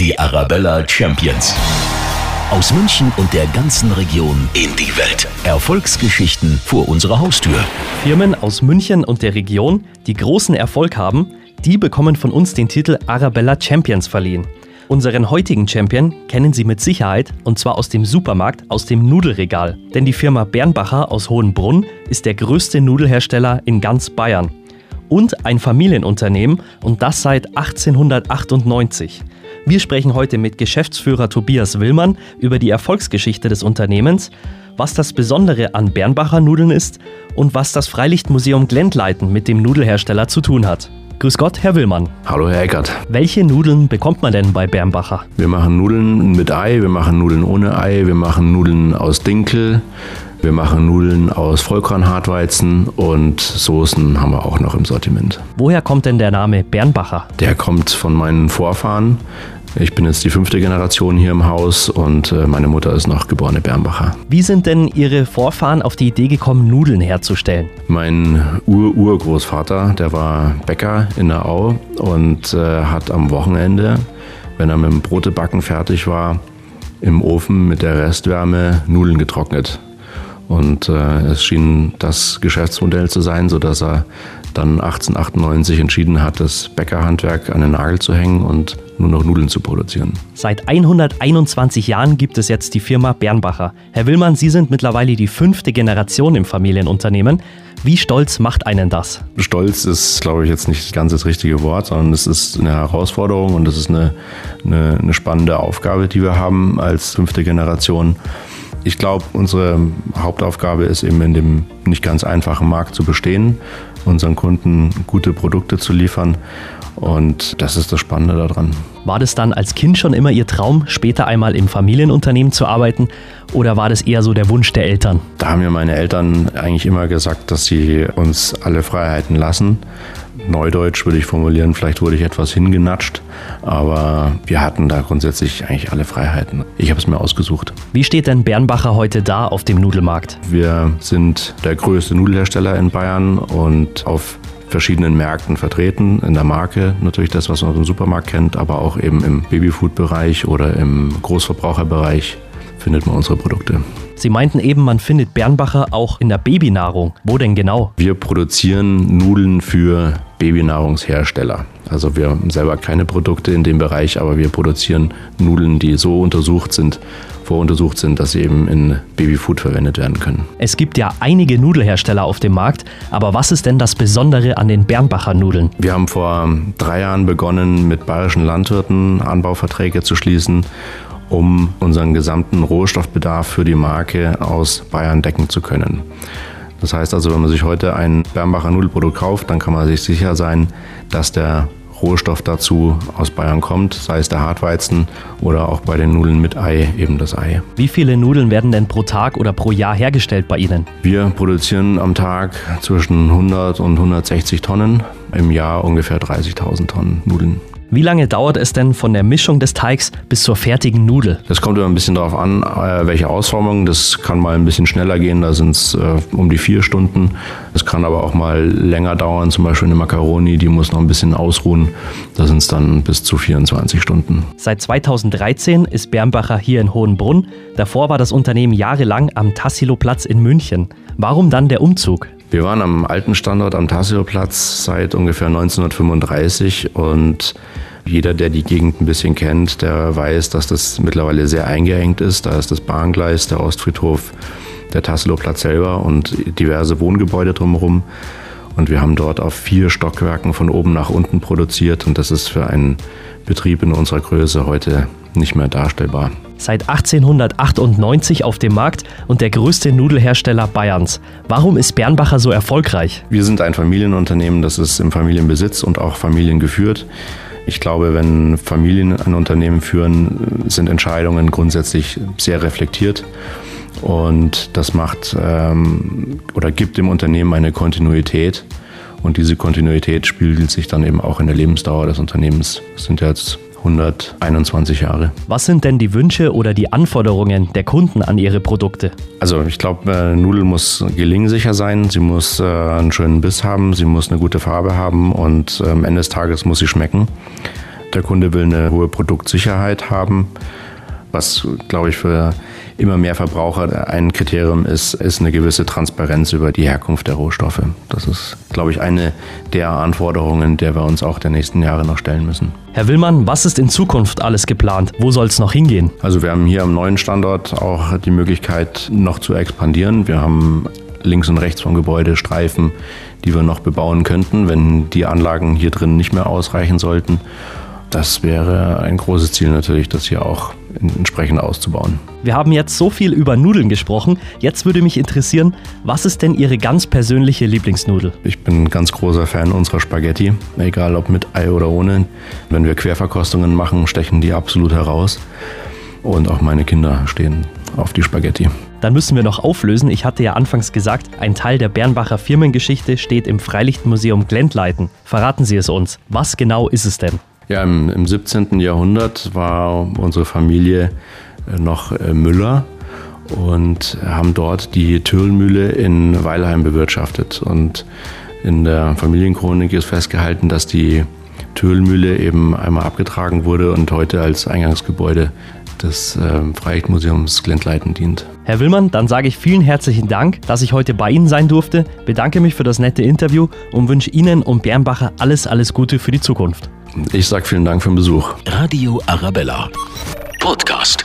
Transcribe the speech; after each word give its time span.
Die 0.00 0.18
Arabella 0.18 0.88
Champions. 0.88 1.54
Aus 2.50 2.72
München 2.72 3.12
und 3.18 3.30
der 3.34 3.46
ganzen 3.48 3.92
Region 3.92 4.48
in 4.54 4.74
die 4.76 4.96
Welt. 4.96 5.28
Erfolgsgeschichten 5.44 6.58
vor 6.64 6.88
unserer 6.88 7.20
Haustür. 7.20 7.62
Firmen 8.02 8.34
aus 8.34 8.62
München 8.62 9.04
und 9.04 9.20
der 9.20 9.34
Region, 9.34 9.84
die 10.06 10.14
großen 10.14 10.54
Erfolg 10.54 10.96
haben, 10.96 11.32
die 11.66 11.76
bekommen 11.76 12.16
von 12.16 12.30
uns 12.30 12.54
den 12.54 12.66
Titel 12.66 12.96
Arabella 13.04 13.60
Champions 13.60 14.06
verliehen. 14.06 14.46
Unseren 14.88 15.28
heutigen 15.28 15.68
Champion 15.68 16.14
kennen 16.28 16.54
Sie 16.54 16.64
mit 16.64 16.80
Sicherheit 16.80 17.34
und 17.44 17.58
zwar 17.58 17.76
aus 17.76 17.90
dem 17.90 18.06
Supermarkt, 18.06 18.64
aus 18.70 18.86
dem 18.86 19.06
Nudelregal. 19.06 19.76
Denn 19.92 20.06
die 20.06 20.14
Firma 20.14 20.44
Bernbacher 20.44 21.12
aus 21.12 21.28
Hohenbrunn 21.28 21.84
ist 22.08 22.24
der 22.24 22.32
größte 22.32 22.80
Nudelhersteller 22.80 23.60
in 23.66 23.82
ganz 23.82 24.08
Bayern. 24.08 24.50
Und 25.10 25.44
ein 25.44 25.58
Familienunternehmen 25.58 26.62
und 26.82 27.02
das 27.02 27.20
seit 27.20 27.54
1898. 27.54 29.24
Wir 29.66 29.78
sprechen 29.78 30.14
heute 30.14 30.38
mit 30.38 30.56
Geschäftsführer 30.56 31.28
Tobias 31.28 31.78
Willmann 31.78 32.16
über 32.38 32.58
die 32.58 32.70
Erfolgsgeschichte 32.70 33.48
des 33.48 33.62
Unternehmens, 33.62 34.30
was 34.76 34.94
das 34.94 35.12
Besondere 35.12 35.74
an 35.74 35.92
Bernbacher 35.92 36.40
Nudeln 36.40 36.70
ist 36.70 36.98
und 37.34 37.54
was 37.54 37.72
das 37.72 37.86
Freilichtmuseum 37.86 38.68
Glendleiten 38.68 39.32
mit 39.32 39.48
dem 39.48 39.60
Nudelhersteller 39.60 40.28
zu 40.28 40.40
tun 40.40 40.66
hat. 40.66 40.90
Grüß 41.18 41.36
Gott, 41.36 41.62
Herr 41.62 41.74
Willmann. 41.74 42.08
Hallo, 42.24 42.48
Herr 42.48 42.62
Eckert. 42.62 42.90
Welche 43.10 43.44
Nudeln 43.44 43.88
bekommt 43.88 44.22
man 44.22 44.32
denn 44.32 44.54
bei 44.54 44.66
Bernbacher? 44.66 45.26
Wir 45.36 45.48
machen 45.48 45.76
Nudeln 45.76 46.32
mit 46.32 46.50
Ei, 46.50 46.80
wir 46.80 46.88
machen 46.88 47.18
Nudeln 47.18 47.44
ohne 47.44 47.78
Ei, 47.78 48.06
wir 48.06 48.14
machen 48.14 48.52
Nudeln 48.52 48.94
aus 48.94 49.20
Dinkel, 49.20 49.82
wir 50.42 50.52
machen 50.52 50.86
Nudeln 50.86 51.30
aus 51.30 51.60
Vollkornhartweizen 51.60 52.88
und 52.88 53.40
Soßen 53.40 54.20
haben 54.20 54.32
wir 54.32 54.46
auch 54.46 54.58
noch 54.58 54.74
im 54.74 54.84
Sortiment. 54.84 55.40
Woher 55.56 55.82
kommt 55.82 56.06
denn 56.06 56.18
der 56.18 56.30
Name 56.30 56.64
Bernbacher? 56.64 57.26
Der 57.40 57.54
kommt 57.54 57.90
von 57.90 58.14
meinen 58.14 58.48
Vorfahren. 58.48 59.18
Ich 59.76 59.94
bin 59.94 60.04
jetzt 60.04 60.24
die 60.24 60.30
fünfte 60.30 60.58
Generation 60.58 61.16
hier 61.16 61.30
im 61.30 61.46
Haus 61.46 61.88
und 61.88 62.32
äh, 62.32 62.46
meine 62.46 62.66
Mutter 62.66 62.92
ist 62.92 63.06
noch 63.06 63.28
geborene 63.28 63.60
Bernbacher. 63.60 64.16
Wie 64.28 64.42
sind 64.42 64.66
denn 64.66 64.88
Ihre 64.88 65.26
Vorfahren 65.26 65.82
auf 65.82 65.94
die 65.94 66.08
Idee 66.08 66.26
gekommen, 66.26 66.66
Nudeln 66.68 67.00
herzustellen? 67.00 67.68
Mein 67.86 68.60
Ur-Urgroßvater, 68.66 69.94
der 69.96 70.12
war 70.12 70.54
Bäcker 70.66 71.06
in 71.16 71.28
der 71.28 71.46
Au 71.46 71.76
und 71.98 72.52
äh, 72.52 72.84
hat 72.84 73.10
am 73.10 73.30
Wochenende, 73.30 73.98
wenn 74.58 74.70
er 74.70 74.76
mit 74.76 74.90
dem 74.90 75.02
Brotebacken 75.02 75.62
fertig 75.62 76.06
war, 76.08 76.40
im 77.00 77.22
Ofen 77.22 77.68
mit 77.68 77.82
der 77.82 77.96
Restwärme 77.96 78.82
Nudeln 78.86 79.18
getrocknet. 79.18 79.78
Und 80.50 80.88
äh, 80.88 80.92
es 81.26 81.44
schien 81.44 81.92
das 82.00 82.40
Geschäftsmodell 82.40 83.08
zu 83.08 83.20
sein, 83.20 83.48
sodass 83.48 83.82
er 83.82 84.04
dann 84.52 84.80
1898 84.80 85.78
entschieden 85.78 86.20
hat, 86.20 86.40
das 86.40 86.68
Bäckerhandwerk 86.68 87.50
an 87.50 87.60
den 87.60 87.70
Nagel 87.70 88.00
zu 88.00 88.14
hängen 88.14 88.42
und 88.42 88.76
nur 88.98 89.08
noch 89.08 89.22
Nudeln 89.22 89.48
zu 89.48 89.60
produzieren. 89.60 90.12
Seit 90.34 90.66
121 90.68 91.86
Jahren 91.86 92.16
gibt 92.16 92.36
es 92.36 92.48
jetzt 92.48 92.74
die 92.74 92.80
Firma 92.80 93.12
Bernbacher. 93.12 93.74
Herr 93.92 94.06
Willmann, 94.06 94.34
Sie 94.34 94.50
sind 94.50 94.72
mittlerweile 94.72 95.14
die 95.14 95.28
fünfte 95.28 95.72
Generation 95.72 96.34
im 96.34 96.44
Familienunternehmen. 96.44 97.40
Wie 97.84 97.96
stolz 97.96 98.40
macht 98.40 98.66
einen 98.66 98.90
das? 98.90 99.20
Stolz 99.36 99.84
ist, 99.84 100.20
glaube 100.20 100.42
ich, 100.42 100.50
jetzt 100.50 100.66
nicht 100.66 100.92
ganz 100.92 101.12
das 101.12 101.26
richtige 101.26 101.62
Wort, 101.62 101.86
sondern 101.86 102.12
es 102.12 102.26
ist 102.26 102.58
eine 102.58 102.72
Herausforderung 102.72 103.54
und 103.54 103.68
es 103.68 103.78
ist 103.78 103.88
eine, 103.88 104.14
eine, 104.64 104.98
eine 105.00 105.14
spannende 105.14 105.60
Aufgabe, 105.60 106.08
die 106.08 106.20
wir 106.20 106.34
haben 106.34 106.80
als 106.80 107.14
fünfte 107.14 107.44
Generation. 107.44 108.16
Ich 108.82 108.96
glaube, 108.96 109.24
unsere 109.34 109.78
Hauptaufgabe 110.16 110.84
ist 110.84 111.02
eben 111.02 111.20
in 111.20 111.34
dem 111.34 111.66
nicht 111.84 112.02
ganz 112.02 112.24
einfachen 112.24 112.68
Markt 112.68 112.94
zu 112.94 113.04
bestehen, 113.04 113.58
unseren 114.04 114.36
Kunden 114.36 114.90
gute 115.06 115.32
Produkte 115.32 115.76
zu 115.78 115.92
liefern. 115.92 116.36
Und 116.96 117.60
das 117.60 117.76
ist 117.76 117.92
das 117.92 118.00
Spannende 118.00 118.36
daran. 118.36 118.70
War 119.04 119.18
das 119.18 119.34
dann 119.34 119.52
als 119.52 119.74
Kind 119.74 119.96
schon 119.96 120.12
immer 120.12 120.30
Ihr 120.30 120.46
Traum, 120.46 120.84
später 120.86 121.26
einmal 121.26 121.56
im 121.56 121.68
Familienunternehmen 121.68 122.52
zu 122.52 122.66
arbeiten? 122.66 123.08
Oder 123.52 123.76
war 123.76 123.88
das 123.88 124.02
eher 124.02 124.22
so 124.22 124.34
der 124.34 124.48
Wunsch 124.48 124.72
der 124.72 124.84
Eltern? 124.84 125.20
Da 125.38 125.50
haben 125.50 125.60
mir 125.60 125.70
meine 125.70 125.94
Eltern 125.94 126.50
eigentlich 126.54 126.86
immer 126.86 127.08
gesagt, 127.08 127.50
dass 127.50 127.64
sie 127.64 128.06
uns 128.16 128.54
alle 128.62 128.82
Freiheiten 128.82 129.36
lassen. 129.36 129.78
Neudeutsch 130.48 131.04
würde 131.04 131.18
ich 131.18 131.26
formulieren, 131.26 131.74
vielleicht 131.74 132.02
wurde 132.02 132.16
ich 132.16 132.22
etwas 132.22 132.52
hingenatscht, 132.52 133.22
aber 133.62 134.32
wir 134.46 134.60
hatten 134.60 134.88
da 134.88 135.00
grundsätzlich 135.00 135.64
eigentlich 135.66 135.92
alle 135.92 136.04
Freiheiten. 136.04 136.64
Ich 136.78 136.90
habe 136.90 137.00
es 137.00 137.06
mir 137.06 137.20
ausgesucht. 137.20 137.72
Wie 137.92 138.04
steht 138.04 138.26
denn 138.26 138.44
Bernbacher 138.44 138.94
heute 138.94 139.22
da 139.22 139.46
auf 139.46 139.64
dem 139.64 139.80
Nudelmarkt? 139.80 140.38
Wir 140.48 140.92
sind 141.00 141.54
der 141.64 141.76
größte 141.76 142.14
Nudelhersteller 142.14 142.76
in 142.76 142.90
Bayern 142.90 143.38
und 143.38 144.06
auf 144.06 144.38
verschiedenen 144.68 145.16
Märkten 145.16 145.56
vertreten, 145.56 146.20
in 146.20 146.34
der 146.34 146.44
Marke 146.44 146.94
natürlich 147.00 147.30
das, 147.30 147.48
was 147.48 147.62
man 147.62 147.76
im 147.76 147.84
Supermarkt 147.84 148.28
kennt, 148.28 148.56
aber 148.56 148.80
auch 148.80 148.98
eben 148.98 149.24
im 149.24 149.42
Babyfood-Bereich 149.42 150.46
oder 150.46 150.76
im 150.76 151.12
Großverbraucherbereich 151.22 152.38
findet 152.80 153.06
man 153.06 153.16
unsere 153.16 153.36
Produkte. 153.36 153.80
Sie 154.16 154.28
meinten 154.28 154.58
eben, 154.58 154.82
man 154.82 154.98
findet 154.98 155.32
Bernbacher 155.32 155.86
auch 155.92 156.20
in 156.20 156.28
der 156.28 156.38
Babynahrung. 156.38 157.14
Wo 157.24 157.38
denn 157.38 157.54
genau? 157.54 157.92
Wir 157.96 158.14
produzieren 158.14 159.16
Nudeln 159.16 159.60
für 159.60 160.14
Babynahrungshersteller. 160.38 161.64
Also 161.88 162.16
wir 162.16 162.30
haben 162.30 162.50
selber 162.50 162.76
keine 162.76 163.04
Produkte 163.04 163.52
in 163.52 163.64
dem 163.64 163.78
Bereich, 163.78 164.20
aber 164.20 164.36
wir 164.36 164.48
produzieren 164.48 165.14
Nudeln, 165.38 165.78
die 165.78 165.96
so 165.96 166.20
untersucht 166.20 166.72
sind, 166.72 167.00
voruntersucht 167.44 167.98
sind, 167.98 168.20
dass 168.20 168.32
sie 168.32 168.42
eben 168.42 168.68
in 168.68 169.00
Babyfood 169.16 169.60
verwendet 169.60 169.98
werden 169.98 170.20
können. 170.20 170.44
Es 170.58 170.76
gibt 170.76 170.98
ja 170.98 171.12
einige 171.18 171.58
Nudelhersteller 171.58 172.22
auf 172.22 172.38
dem 172.38 172.52
Markt, 172.52 172.84
aber 173.10 173.34
was 173.34 173.50
ist 173.50 173.66
denn 173.66 173.78
das 173.78 173.94
Besondere 173.94 174.56
an 174.56 174.68
den 174.68 174.84
Bernbacher 174.84 175.34
Nudeln? 175.34 175.70
Wir 175.78 175.92
haben 175.92 176.06
vor 176.06 176.48
drei 176.78 177.00
Jahren 177.00 177.26
begonnen, 177.26 177.88
mit 177.88 178.06
bayerischen 178.06 178.44
Landwirten 178.44 179.20
Anbauverträge 179.20 180.02
zu 180.02 180.14
schließen 180.14 180.64
um 181.30 181.72
unseren 181.80 182.12
gesamten 182.12 182.62
Rohstoffbedarf 182.62 183.46
für 183.46 183.64
die 183.64 183.74
Marke 183.74 184.40
aus 184.40 184.82
Bayern 184.90 185.22
decken 185.22 185.48
zu 185.48 185.60
können. 185.60 186.02
Das 186.80 186.92
heißt 186.92 187.14
also, 187.14 187.32
wenn 187.32 187.40
man 187.40 187.50
sich 187.50 187.62
heute 187.62 187.94
ein 187.94 188.22
Bernbacher 188.34 188.70
Nudelprodukt 188.70 189.16
kauft, 189.16 189.50
dann 189.50 189.58
kann 189.58 189.74
man 189.74 189.86
sich 189.86 190.02
sicher 190.02 190.34
sein, 190.34 190.68
dass 191.10 191.32
der 191.32 191.68
Rohstoff 192.02 192.40
dazu 192.42 192.96
aus 193.16 193.30
Bayern 193.30 193.60
kommt, 193.60 193.94
sei 193.94 194.18
es 194.18 194.28
der 194.28 194.40
Hartweizen 194.40 195.06
oder 195.40 195.68
auch 195.68 195.80
bei 195.80 195.96
den 195.96 196.12
Nudeln 196.12 196.40
mit 196.40 196.56
Ei 196.56 196.88
eben 196.96 197.18
das 197.18 197.36
Ei. 197.36 197.62
Wie 197.76 197.88
viele 197.88 198.16
Nudeln 198.16 198.50
werden 198.50 198.72
denn 198.72 198.86
pro 198.86 199.02
Tag 199.02 199.36
oder 199.36 199.52
pro 199.52 199.70
Jahr 199.70 199.94
hergestellt 199.94 200.48
bei 200.48 200.56
Ihnen? 200.56 200.86
Wir 201.02 201.30
produzieren 201.30 201.98
am 201.98 202.14
Tag 202.14 202.52
zwischen 202.80 203.28
100 203.30 203.80
und 203.80 203.96
160 203.96 204.62
Tonnen, 204.62 205.02
im 205.32 205.50
Jahr 205.50 205.84
ungefähr 205.84 206.18
30.000 206.18 206.86
Tonnen 206.86 207.22
Nudeln. 207.26 207.60
Wie 207.92 208.02
lange 208.02 208.28
dauert 208.28 208.56
es 208.56 208.72
denn 208.72 208.94
von 208.94 209.12
der 209.12 209.24
Mischung 209.24 209.58
des 209.58 209.74
Teigs 209.74 210.12
bis 210.28 210.44
zur 210.44 210.54
fertigen 210.54 211.06
Nudel? 211.06 211.40
Das 211.48 211.60
kommt 211.60 211.76
immer 211.76 211.88
ein 211.88 211.94
bisschen 211.94 212.14
darauf 212.14 212.36
an, 212.36 212.62
äh, 212.62 213.04
welche 213.04 213.28
Ausformung. 213.28 213.84
Das 213.84 214.22
kann 214.22 214.38
mal 214.38 214.54
ein 214.54 214.64
bisschen 214.64 214.86
schneller 214.86 215.18
gehen, 215.18 215.40
da 215.40 215.52
sind 215.52 215.70
es 215.70 215.94
äh, 215.94 216.18
um 216.30 216.50
die 216.50 216.58
vier 216.58 216.84
Stunden. 216.84 217.32
Es 217.74 217.84
kann 217.84 218.04
aber 218.04 218.22
auch 218.22 218.32
mal 218.32 218.64
länger 218.64 219.16
dauern, 219.16 219.50
zum 219.50 219.64
Beispiel 219.64 219.86
eine 219.86 219.96
Macaroni, 219.96 220.56
die 220.56 220.68
muss 220.68 220.92
noch 220.92 221.00
ein 221.00 221.08
bisschen 221.08 221.34
ausruhen. 221.34 221.88
Da 222.36 222.46
sind 222.46 222.58
es 222.58 222.68
dann 222.68 223.02
bis 223.02 223.24
zu 223.24 223.36
24 223.36 224.00
Stunden. 224.00 224.44
Seit 224.56 224.80
2013 224.80 225.84
ist 225.84 226.12
Bernbacher 226.12 226.58
hier 226.58 226.80
in 226.80 226.94
Hohenbrunn. 226.94 227.48
Davor 227.76 228.08
war 228.08 228.18
das 228.18 228.30
Unternehmen 228.30 228.72
jahrelang 228.72 229.32
am 229.34 229.56
Tassilo-Platz 229.56 230.26
in 230.26 230.38
München. 230.38 230.90
Warum 231.16 231.50
dann 231.50 231.66
der 231.66 231.80
Umzug? 231.80 232.28
Wir 232.50 232.64
waren 232.64 232.82
am 232.82 233.06
alten 233.06 233.36
Standort 233.36 233.76
am 233.76 233.86
Tassilo-Platz 233.86 234.84
seit 234.84 235.14
ungefähr 235.14 235.46
1935 235.46 236.96
und 236.96 237.54
jeder, 238.04 238.34
der 238.34 238.50
die 238.50 238.64
Gegend 238.64 239.00
ein 239.00 239.06
bisschen 239.06 239.36
kennt, 239.36 239.82
der 239.82 240.16
weiß, 240.16 240.50
dass 240.50 240.66
das 240.66 240.98
mittlerweile 240.98 241.46
sehr 241.46 241.68
eingeengt 241.68 242.20
ist. 242.20 242.46
Da 242.46 242.58
ist 242.58 242.72
das 242.72 242.80
Bahngleis, 242.80 243.46
der 243.46 243.60
Ostfriedhof, 243.60 244.32
der 244.92 245.02
Tassilo-Platz 245.02 245.60
selber 245.60 246.04
und 246.04 246.58
diverse 246.58 246.98
Wohngebäude 246.98 247.54
drumherum. 247.54 248.02
Und 248.74 248.90
wir 248.90 249.00
haben 249.00 249.14
dort 249.14 249.38
auf 249.38 249.54
vier 249.54 249.88
Stockwerken 249.88 250.52
von 250.52 250.70
oben 250.70 250.92
nach 250.92 251.08
unten 251.08 251.40
produziert 251.40 252.08
und 252.08 252.18
das 252.18 252.32
ist 252.32 252.48
für 252.48 252.66
einen 252.66 252.96
Betrieb 253.46 253.84
in 253.84 253.92
unserer 253.92 254.20
Größe 254.20 254.66
heute 254.66 255.06
nicht 255.36 255.54
mehr 255.54 255.68
darstellbar. 255.68 256.30
Seit 256.56 256.88
1898 256.88 258.44
auf 258.44 258.58
dem 258.58 258.74
Markt 258.74 259.04
und 259.28 259.40
der 259.40 259.50
größte 259.50 259.92
Nudelhersteller 259.92 260.66
Bayerns. 260.66 261.20
Warum 261.48 261.76
ist 261.76 261.94
Bernbacher 261.94 262.38
so 262.38 262.50
erfolgreich? 262.50 263.24
Wir 263.30 263.44
sind 263.44 263.60
ein 263.60 263.72
Familienunternehmen, 263.72 264.60
das 264.60 264.78
ist 264.78 265.00
im 265.00 265.10
Familienbesitz 265.10 265.82
und 265.82 265.98
auch 265.98 266.16
familiengeführt. 266.16 267.06
Ich 267.66 267.80
glaube, 267.80 268.14
wenn 268.14 268.58
Familien 268.58 269.16
ein 269.20 269.34
Unternehmen 269.34 269.80
führen, 269.80 270.64
sind 270.66 270.88
Entscheidungen 270.88 271.50
grundsätzlich 271.50 272.18
sehr 272.36 272.62
reflektiert. 272.62 273.24
Und 274.02 274.70
das 274.76 274.94
macht 274.94 275.36
ähm, 275.40 276.40
oder 276.54 276.70
gibt 276.70 276.96
dem 276.96 277.08
Unternehmen 277.08 277.52
eine 277.54 277.72
Kontinuität. 277.72 278.64
Und 279.22 279.36
diese 279.36 279.56
Kontinuität 279.56 280.26
spiegelt 280.26 280.70
sich 280.70 280.86
dann 280.86 281.04
eben 281.04 281.20
auch 281.20 281.40
in 281.40 281.46
der 281.46 281.56
Lebensdauer 281.56 282.06
des 282.06 282.18
Unternehmens. 282.18 282.80
Das 282.94 283.04
sind 283.04 283.20
jetzt 283.20 283.58
121 283.80 285.00
Jahre. 285.00 285.32
Was 285.46 285.64
sind 285.66 285.84
denn 285.84 285.98
die 285.98 286.12
Wünsche 286.12 286.54
oder 286.54 286.74
die 286.74 286.92
Anforderungen 286.92 287.72
der 287.72 287.84
Kunden 287.84 288.22
an 288.22 288.38
ihre 288.38 288.60
Produkte? 288.60 289.10
Also 289.40 289.62
ich 289.62 289.78
glaube, 289.78 290.12
äh, 290.12 290.36
Nudel 290.36 290.64
muss 290.64 291.04
gelingsicher 291.16 291.74
sein, 291.74 292.08
sie 292.10 292.20
muss 292.20 292.60
äh, 292.60 292.64
einen 292.64 293.12
schönen 293.12 293.40
Biss 293.40 293.64
haben, 293.64 293.94
sie 293.94 294.04
muss 294.04 294.30
eine 294.30 294.38
gute 294.38 294.60
Farbe 294.60 294.96
haben 294.96 295.32
und 295.32 295.82
äh, 295.84 295.90
am 295.90 296.04
Ende 296.04 296.20
des 296.20 296.28
Tages 296.28 296.64
muss 296.64 296.78
sie 296.78 296.86
schmecken. 296.86 297.26
Der 298.14 298.22
Kunde 298.22 298.52
will 298.52 298.64
eine 298.64 298.90
hohe 298.90 299.08
Produktsicherheit 299.08 300.10
haben, 300.10 300.48
was, 301.32 301.66
glaube 301.88 302.10
ich, 302.10 302.16
für 302.16 302.52
immer 302.98 303.16
mehr 303.16 303.34
Verbraucher 303.34 304.08
ein 304.08 304.32
Kriterium 304.32 304.84
ist, 304.84 305.14
ist 305.14 305.40
eine 305.40 305.52
gewisse 305.52 305.86
Transparenz 305.86 306.52
über 306.52 306.70
die 306.70 306.84
Herkunft 306.84 307.28
der 307.28 307.34
Rohstoffe. 307.34 307.82
Das 308.08 308.26
ist, 308.26 308.56
glaube 308.72 308.90
ich, 308.90 309.00
eine 309.00 309.32
der 309.72 309.90
Anforderungen, 309.90 310.76
der 310.76 310.94
wir 310.94 311.02
uns 311.02 311.22
auch 311.22 311.38
der 311.38 311.50
nächsten 311.50 311.82
Jahre 311.82 312.06
noch 312.06 312.18
stellen 312.18 312.44
müssen. 312.44 312.72
Herr 312.92 313.08
Willmann, 313.08 313.46
was 313.46 313.64
ist 313.64 313.78
in 313.78 313.88
Zukunft 313.88 314.42
alles 314.42 314.66
geplant? 314.66 315.12
Wo 315.18 315.30
soll 315.30 315.46
es 315.46 315.58
noch 315.58 315.72
hingehen? 315.72 316.10
Also 316.20 316.42
wir 316.42 316.50
haben 316.50 316.66
hier 316.66 316.82
am 316.82 316.92
neuen 316.92 317.16
Standort 317.16 317.72
auch 317.80 318.18
die 318.18 318.30
Möglichkeit, 318.30 319.08
noch 319.10 319.38
zu 319.38 319.54
expandieren. 319.54 320.28
Wir 320.28 320.40
haben 320.40 320.86
links 321.22 321.48
und 321.48 321.58
rechts 321.58 321.80
vom 321.80 321.94
Gebäude 321.94 322.36
Streifen, 322.36 322.92
die 323.44 323.54
wir 323.54 323.62
noch 323.62 323.80
bebauen 323.80 324.24
könnten, 324.24 324.68
wenn 324.68 325.10
die 325.10 325.26
Anlagen 325.26 325.74
hier 325.74 325.90
drin 325.90 326.16
nicht 326.16 326.32
mehr 326.32 326.46
ausreichen 326.46 326.98
sollten. 326.98 327.40
Das 328.10 328.42
wäre 328.42 328.98
ein 329.00 329.16
großes 329.16 329.52
Ziel 329.52 329.70
natürlich, 329.70 330.08
das 330.08 330.26
hier 330.26 330.44
auch 330.44 330.74
entsprechend 331.16 331.60
auszubauen. 331.60 332.18
Wir 332.42 332.54
haben 332.54 332.72
jetzt 332.72 332.98
so 332.98 333.08
viel 333.08 333.32
über 333.32 333.56
Nudeln 333.56 333.88
gesprochen. 333.88 334.38
Jetzt 334.58 334.84
würde 334.84 335.00
mich 335.00 335.16
interessieren, 335.16 335.76
was 336.02 336.24
ist 336.24 336.42
denn 336.42 336.54
Ihre 336.54 336.76
ganz 336.76 337.06
persönliche 337.06 337.66
Lieblingsnudel? 337.66 338.32
Ich 338.42 338.58
bin 338.64 338.82
ein 338.82 338.90
ganz 338.90 339.12
großer 339.12 339.46
Fan 339.46 339.70
unserer 339.70 340.00
Spaghetti, 340.00 340.52
egal 340.78 341.14
ob 341.14 341.28
mit 341.28 341.46
Ei 341.52 341.70
oder 341.70 341.88
ohne. 341.88 342.26
Wenn 342.68 342.84
wir 342.84 342.96
Querverkostungen 342.96 343.74
machen, 343.74 344.08
stechen 344.08 344.40
die 344.40 344.52
absolut 344.52 344.92
heraus. 344.92 345.38
Und 346.24 346.50
auch 346.50 346.60
meine 346.60 346.84
Kinder 346.84 347.22
stehen 347.26 347.64
auf 347.96 348.12
die 348.12 348.24
Spaghetti. 348.24 348.68
Dann 349.00 349.12
müssen 349.12 349.36
wir 349.36 349.42
noch 349.42 349.60
auflösen. 349.60 350.10
Ich 350.10 350.24
hatte 350.24 350.42
ja 350.42 350.54
anfangs 350.54 350.92
gesagt, 350.92 351.28
ein 351.40 351.54
Teil 351.54 351.78
der 351.78 351.88
Bernbacher 351.88 352.38
Firmengeschichte 352.38 353.16
steht 353.16 353.46
im 353.46 353.60
Freilichtmuseum 353.60 354.46
Glendleiten. 354.48 355.10
Verraten 355.24 355.64
Sie 355.64 355.76
es 355.76 355.88
uns. 355.88 356.18
Was 356.28 356.56
genau 356.56 356.88
ist 356.88 357.06
es 357.06 357.16
denn? 357.16 357.38
Ja, 357.70 357.84
im, 357.84 358.10
im 358.10 358.26
17. 358.26 358.80
Jahrhundert 358.80 359.54
war 359.54 360.18
unsere 360.18 360.44
Familie 360.44 361.12
äh, 361.72 361.80
noch 361.80 362.10
äh, 362.10 362.34
Müller 362.34 362.84
und 363.54 364.18
haben 364.26 364.54
dort 364.54 364.96
die 364.96 365.20
Türlmühle 365.20 365.90
in 365.90 366.42
Weilheim 366.42 366.82
bewirtschaftet. 366.82 367.62
Und 367.62 368.06
in 368.64 368.82
der 368.82 369.14
Familienchronik 369.14 369.92
ist 369.92 370.06
festgehalten, 370.06 370.68
dass 370.68 370.88
die 370.88 371.24
Türlmühle 371.76 372.38
eben 372.38 372.74
einmal 372.74 373.04
abgetragen 373.04 373.64
wurde 373.64 373.92
und 373.92 374.10
heute 374.10 374.40
als 374.40 374.66
Eingangsgebäude 374.66 375.52
des 376.02 376.34
äh, 376.34 376.62
Freilichtmuseums 376.74 377.62
Glendleiten 377.62 378.14
dient. 378.14 378.46
Herr 378.64 378.80
Willmann, 378.80 379.12
dann 379.12 379.28
sage 379.28 379.46
ich 379.46 379.56
vielen 379.56 379.82
herzlichen 379.82 380.26
Dank, 380.26 380.60
dass 380.62 380.82
ich 380.82 380.92
heute 380.92 381.14
bei 381.14 381.30
Ihnen 381.30 381.46
sein 381.46 381.68
durfte, 381.68 382.04
bedanke 382.26 382.58
mich 382.58 382.74
für 382.74 382.82
das 382.82 382.98
nette 382.98 383.22
Interview 383.22 383.68
und 383.92 384.08
wünsche 384.08 384.30
Ihnen 384.30 384.62
und 384.62 384.82
Bernbacher 384.82 385.32
alles, 385.38 385.68
alles 385.68 385.94
Gute 385.94 386.18
für 386.18 386.32
die 386.32 386.40
Zukunft. 386.40 386.90
Ich 387.32 387.48
sage 387.48 387.64
vielen 387.66 387.84
Dank 387.84 388.02
für 388.02 388.10
den 388.10 388.16
Besuch. 388.16 388.54
Radio 388.66 389.20
Arabella. 389.26 389.88
Podcast. 390.60 391.24